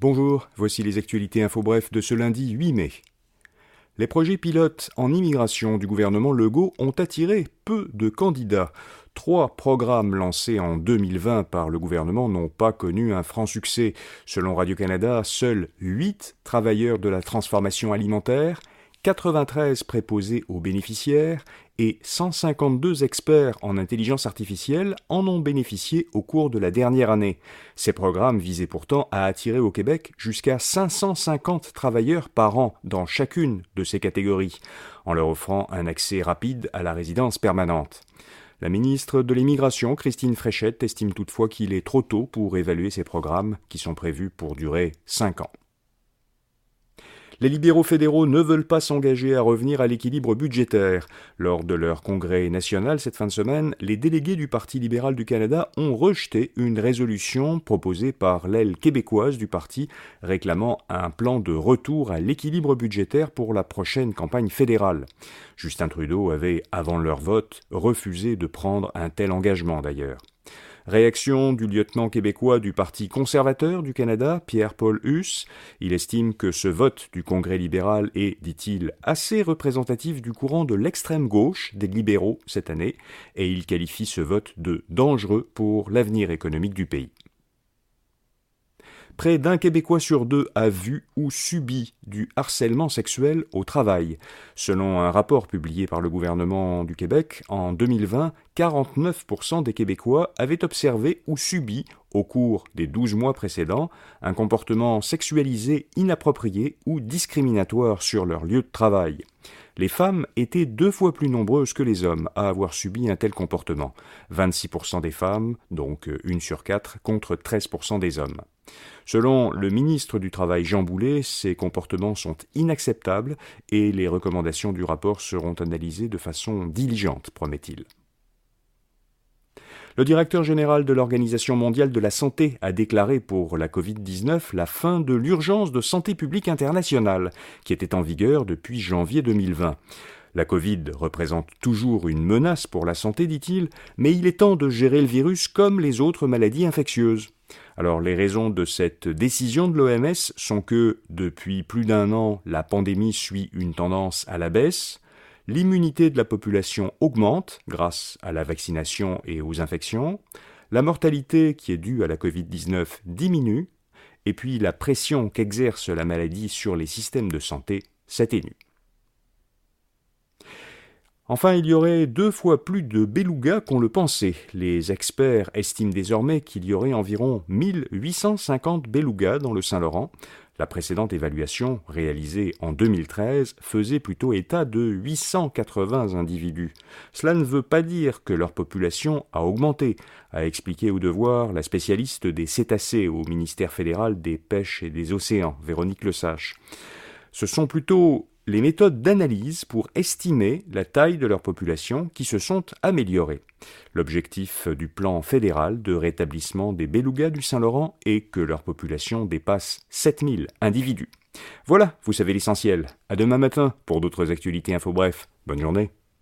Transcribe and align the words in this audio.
Bonjour, 0.00 0.48
voici 0.54 0.84
les 0.84 0.96
actualités 0.96 1.42
info 1.42 1.60
bref 1.60 1.90
de 1.90 2.00
ce 2.00 2.14
lundi 2.14 2.50
8 2.52 2.72
mai. 2.72 2.92
Les 3.96 4.06
projets 4.06 4.36
pilotes 4.36 4.90
en 4.96 5.12
immigration 5.12 5.76
du 5.76 5.88
gouvernement 5.88 6.30
Legault 6.30 6.72
ont 6.78 6.92
attiré 6.92 7.48
peu 7.64 7.90
de 7.94 8.08
candidats. 8.08 8.72
Trois 9.14 9.56
programmes 9.56 10.14
lancés 10.14 10.60
en 10.60 10.76
2020 10.76 11.42
par 11.42 11.68
le 11.68 11.80
gouvernement 11.80 12.28
n'ont 12.28 12.48
pas 12.48 12.72
connu 12.72 13.12
un 13.12 13.24
franc 13.24 13.46
succès. 13.46 13.92
Selon 14.24 14.54
Radio-Canada, 14.54 15.22
seuls 15.24 15.68
huit 15.80 16.36
travailleurs 16.44 17.00
de 17.00 17.08
la 17.08 17.20
transformation 17.20 17.92
alimentaire 17.92 18.60
93 19.02 19.84
préposés 19.84 20.44
aux 20.48 20.60
bénéficiaires 20.60 21.44
et 21.78 21.98
152 22.02 23.04
experts 23.04 23.56
en 23.62 23.78
intelligence 23.78 24.26
artificielle 24.26 24.96
en 25.08 25.26
ont 25.28 25.38
bénéficié 25.38 26.08
au 26.12 26.22
cours 26.22 26.50
de 26.50 26.58
la 26.58 26.70
dernière 26.70 27.10
année. 27.10 27.38
Ces 27.76 27.92
programmes 27.92 28.38
visaient 28.38 28.66
pourtant 28.66 29.08
à 29.12 29.24
attirer 29.24 29.60
au 29.60 29.70
Québec 29.70 30.12
jusqu'à 30.18 30.58
550 30.58 31.72
travailleurs 31.72 32.28
par 32.28 32.58
an 32.58 32.74
dans 32.82 33.06
chacune 33.06 33.62
de 33.76 33.84
ces 33.84 34.00
catégories, 34.00 34.58
en 35.04 35.14
leur 35.14 35.28
offrant 35.28 35.68
un 35.70 35.86
accès 35.86 36.20
rapide 36.20 36.68
à 36.72 36.82
la 36.82 36.92
résidence 36.92 37.38
permanente. 37.38 38.00
La 38.60 38.68
ministre 38.68 39.22
de 39.22 39.34
l'Immigration, 39.34 39.94
Christine 39.94 40.34
Fréchette, 40.34 40.82
estime 40.82 41.12
toutefois 41.12 41.48
qu'il 41.48 41.72
est 41.72 41.86
trop 41.86 42.02
tôt 42.02 42.26
pour 42.26 42.56
évaluer 42.56 42.90
ces 42.90 43.04
programmes 43.04 43.56
qui 43.68 43.78
sont 43.78 43.94
prévus 43.94 44.30
pour 44.30 44.56
durer 44.56 44.90
5 45.06 45.42
ans. 45.42 45.52
Les 47.40 47.48
libéraux 47.48 47.84
fédéraux 47.84 48.26
ne 48.26 48.40
veulent 48.40 48.66
pas 48.66 48.80
s'engager 48.80 49.36
à 49.36 49.42
revenir 49.42 49.80
à 49.80 49.86
l'équilibre 49.86 50.34
budgétaire. 50.34 51.06
Lors 51.38 51.62
de 51.62 51.74
leur 51.74 52.02
congrès 52.02 52.48
national 52.50 52.98
cette 52.98 53.16
fin 53.16 53.28
de 53.28 53.32
semaine, 53.32 53.76
les 53.80 53.96
délégués 53.96 54.34
du 54.34 54.48
Parti 54.48 54.80
libéral 54.80 55.14
du 55.14 55.24
Canada 55.24 55.70
ont 55.76 55.94
rejeté 55.94 56.50
une 56.56 56.80
résolution 56.80 57.60
proposée 57.60 58.10
par 58.10 58.48
l'aile 58.48 58.76
québécoise 58.76 59.38
du 59.38 59.46
parti 59.46 59.88
réclamant 60.20 60.78
un 60.88 61.10
plan 61.10 61.38
de 61.38 61.54
retour 61.54 62.10
à 62.10 62.18
l'équilibre 62.18 62.74
budgétaire 62.74 63.30
pour 63.30 63.54
la 63.54 63.62
prochaine 63.62 64.14
campagne 64.14 64.48
fédérale. 64.48 65.06
Justin 65.56 65.86
Trudeau 65.86 66.30
avait, 66.30 66.64
avant 66.72 66.98
leur 66.98 67.20
vote, 67.20 67.60
refusé 67.70 68.34
de 68.34 68.48
prendre 68.48 68.90
un 68.96 69.10
tel 69.10 69.30
engagement 69.30 69.80
d'ailleurs. 69.80 70.18
Réaction 70.88 71.52
du 71.52 71.66
lieutenant 71.66 72.08
québécois 72.08 72.60
du 72.60 72.72
Parti 72.72 73.10
conservateur 73.10 73.82
du 73.82 73.92
Canada, 73.92 74.42
Pierre-Paul 74.46 75.00
Huss. 75.04 75.44
Il 75.82 75.92
estime 75.92 76.32
que 76.32 76.50
ce 76.50 76.66
vote 76.66 77.10
du 77.12 77.22
Congrès 77.22 77.58
libéral 77.58 78.10
est, 78.14 78.42
dit-il, 78.42 78.92
assez 79.02 79.42
représentatif 79.42 80.22
du 80.22 80.32
courant 80.32 80.64
de 80.64 80.74
l'extrême 80.74 81.28
gauche 81.28 81.74
des 81.74 81.88
libéraux 81.88 82.38
cette 82.46 82.70
année, 82.70 82.96
et 83.36 83.50
il 83.50 83.66
qualifie 83.66 84.06
ce 84.06 84.22
vote 84.22 84.54
de 84.56 84.86
dangereux 84.88 85.50
pour 85.52 85.90
l'avenir 85.90 86.30
économique 86.30 86.72
du 86.72 86.86
pays 86.86 87.10
près 89.18 89.36
d'un 89.36 89.58
Québécois 89.58 89.98
sur 89.98 90.26
deux 90.26 90.48
a 90.54 90.68
vu 90.68 91.04
ou 91.16 91.32
subi 91.32 91.92
du 92.06 92.28
harcèlement 92.36 92.88
sexuel 92.88 93.44
au 93.52 93.64
travail. 93.64 94.16
Selon 94.54 95.00
un 95.00 95.10
rapport 95.10 95.48
publié 95.48 95.88
par 95.88 96.00
le 96.00 96.08
gouvernement 96.08 96.84
du 96.84 96.94
Québec, 96.94 97.42
en 97.48 97.72
2020, 97.72 98.32
49% 98.56 99.64
des 99.64 99.72
Québécois 99.72 100.32
avaient 100.38 100.62
observé 100.62 101.22
ou 101.26 101.36
subi, 101.36 101.84
au 102.14 102.22
cours 102.22 102.62
des 102.76 102.86
12 102.86 103.16
mois 103.16 103.34
précédents, 103.34 103.90
un 104.22 104.34
comportement 104.34 105.00
sexualisé 105.00 105.88
inapproprié 105.96 106.78
ou 106.86 107.00
discriminatoire 107.00 108.02
sur 108.02 108.24
leur 108.24 108.44
lieu 108.44 108.62
de 108.62 108.70
travail. 108.70 109.24
Les 109.76 109.88
femmes 109.88 110.26
étaient 110.36 110.64
deux 110.64 110.92
fois 110.92 111.12
plus 111.12 111.28
nombreuses 111.28 111.72
que 111.72 111.82
les 111.82 112.04
hommes 112.04 112.28
à 112.36 112.48
avoir 112.48 112.72
subi 112.72 113.10
un 113.10 113.16
tel 113.16 113.32
comportement. 113.32 113.94
26% 114.32 115.00
des 115.00 115.10
femmes, 115.10 115.56
donc 115.72 116.08
une 116.22 116.40
sur 116.40 116.62
quatre, 116.62 117.02
contre 117.02 117.34
13% 117.34 117.98
des 117.98 118.20
hommes. 118.20 118.40
Selon 119.06 119.50
le 119.50 119.70
ministre 119.70 120.18
du 120.18 120.30
Travail 120.30 120.64
Jean 120.64 120.82
Boulet, 120.82 121.22
ces 121.22 121.54
comportements 121.54 122.14
sont 122.14 122.36
inacceptables 122.54 123.36
et 123.70 123.90
les 123.90 124.08
recommandations 124.08 124.72
du 124.72 124.84
rapport 124.84 125.20
seront 125.20 125.54
analysées 125.54 126.08
de 126.08 126.18
façon 126.18 126.66
diligente, 126.66 127.30
promet-il. 127.30 127.84
Le 129.98 130.04
directeur 130.04 130.44
général 130.44 130.84
de 130.84 130.92
l'Organisation 130.92 131.56
mondiale 131.56 131.90
de 131.90 131.98
la 131.98 132.10
santé 132.10 132.56
a 132.60 132.70
déclaré 132.70 133.18
pour 133.18 133.58
la 133.58 133.66
Covid-19 133.66 134.54
la 134.54 134.64
fin 134.66 135.00
de 135.00 135.12
l'urgence 135.12 135.72
de 135.72 135.80
santé 135.80 136.14
publique 136.14 136.46
internationale, 136.46 137.30
qui 137.64 137.72
était 137.72 137.96
en 137.96 138.02
vigueur 138.02 138.44
depuis 138.44 138.78
janvier 138.78 139.22
2020. 139.22 139.76
La 140.36 140.44
Covid 140.44 140.84
représente 140.94 141.48
toujours 141.60 142.08
une 142.08 142.22
menace 142.22 142.68
pour 142.68 142.86
la 142.86 142.94
santé, 142.94 143.26
dit-il, 143.26 143.70
mais 143.96 144.12
il 144.12 144.28
est 144.28 144.38
temps 144.38 144.54
de 144.54 144.68
gérer 144.68 145.00
le 145.00 145.08
virus 145.08 145.48
comme 145.48 145.80
les 145.80 146.00
autres 146.00 146.28
maladies 146.28 146.66
infectieuses. 146.66 147.30
Alors 147.76 148.00
les 148.00 148.14
raisons 148.14 148.50
de 148.50 148.64
cette 148.64 149.08
décision 149.08 149.68
de 149.68 149.76
l'OMS 149.76 150.14
sont 150.14 150.62
que 150.62 151.00
depuis 151.10 151.62
plus 151.62 151.84
d'un 151.84 152.12
an, 152.12 152.42
la 152.44 152.62
pandémie 152.62 153.12
suit 153.12 153.50
une 153.52 153.74
tendance 153.74 154.24
à 154.28 154.38
la 154.38 154.50
baisse, 154.50 155.00
l'immunité 155.46 156.10
de 156.10 156.16
la 156.16 156.24
population 156.24 156.92
augmente 157.00 157.60
grâce 157.68 158.18
à 158.22 158.32
la 158.32 158.44
vaccination 158.44 159.20
et 159.24 159.40
aux 159.40 159.60
infections, 159.60 160.20
la 160.70 160.82
mortalité 160.82 161.54
qui 161.54 161.72
est 161.72 161.78
due 161.78 162.04
à 162.04 162.06
la 162.06 162.16
Covid-19 162.16 162.86
diminue, 163.06 163.68
et 164.26 164.34
puis 164.34 164.58
la 164.58 164.74
pression 164.74 165.30
qu'exerce 165.30 165.88
la 165.88 166.04
maladie 166.04 166.50
sur 166.50 166.76
les 166.76 166.86
systèmes 166.86 167.32
de 167.32 167.38
santé 167.38 167.82
s'atténue. 168.06 168.56
Enfin, 171.30 171.52
il 171.52 171.66
y 171.66 171.74
aurait 171.74 172.06
deux 172.06 172.30
fois 172.30 172.64
plus 172.64 172.82
de 172.82 173.04
belugas 173.04 173.60
qu'on 173.60 173.80
le 173.80 173.90
pensait. 173.90 174.34
Les 174.54 174.92
experts 174.92 175.50
estiment 175.52 175.90
désormais 175.90 176.40
qu'il 176.40 176.64
y 176.64 176.72
aurait 176.72 176.94
environ 176.94 177.44
1850 177.48 178.88
belugas 178.88 179.38
dans 179.38 179.52
le 179.52 179.60
Saint-Laurent. 179.60 180.10
La 180.58 180.66
précédente 180.66 181.12
évaluation, 181.12 181.80
réalisée 181.86 182.54
en 182.60 182.72
2013, 182.72 183.56
faisait 183.60 184.00
plutôt 184.00 184.32
état 184.32 184.64
de 184.64 184.80
880 184.80 186.14
individus. 186.14 186.72
Cela 187.12 187.34
ne 187.34 187.44
veut 187.44 187.62
pas 187.62 187.82
dire 187.82 188.24
que 188.24 188.32
leur 188.32 188.52
population 188.52 189.26
a 189.34 189.44
augmenté, 189.44 189.96
a 190.32 190.46
expliqué 190.46 190.90
au 190.90 190.98
devoir 190.98 191.52
la 191.52 191.62
spécialiste 191.62 192.26
des 192.26 192.46
cétacés 192.46 193.06
au 193.06 193.22
ministère 193.24 193.72
fédéral 193.72 194.20
des 194.22 194.38
pêches 194.38 194.82
et 194.82 194.88
des 194.88 195.12
océans, 195.12 195.58
Véronique 195.62 196.04
Lesage. 196.04 196.56
Ce 197.32 197.46
sont 197.46 197.66
plutôt 197.66 198.28
les 198.48 198.62
méthodes 198.62 199.02
d'analyse 199.02 199.66
pour 199.66 199.88
estimer 199.94 200.64
la 200.72 200.86
taille 200.86 201.18
de 201.18 201.26
leur 201.26 201.42
population 201.42 202.10
qui 202.14 202.24
se 202.24 202.38
sont 202.38 202.64
améliorées. 202.82 203.42
L'objectif 203.92 204.68
du 204.68 204.88
plan 204.88 205.20
fédéral 205.20 205.82
de 205.82 205.92
rétablissement 205.92 206.72
des 206.72 206.86
belugas 206.86 207.28
du 207.28 207.42
Saint-Laurent 207.42 207.98
est 208.06 208.22
que 208.22 208.40
leur 208.40 208.62
population 208.62 209.26
dépasse 209.26 209.80
7000 209.90 210.46
individus. 210.62 211.10
Voilà, 211.66 211.98
vous 212.04 212.14
savez 212.14 212.32
l'essentiel. 212.32 212.86
À 213.10 213.16
demain 213.16 213.38
matin 213.38 213.74
pour 213.84 214.00
d'autres 214.00 214.30
actualités 214.32 214.74
info 214.74 214.94
bref. 214.94 215.28
Bonne 215.46 215.60
journée. 215.60 215.90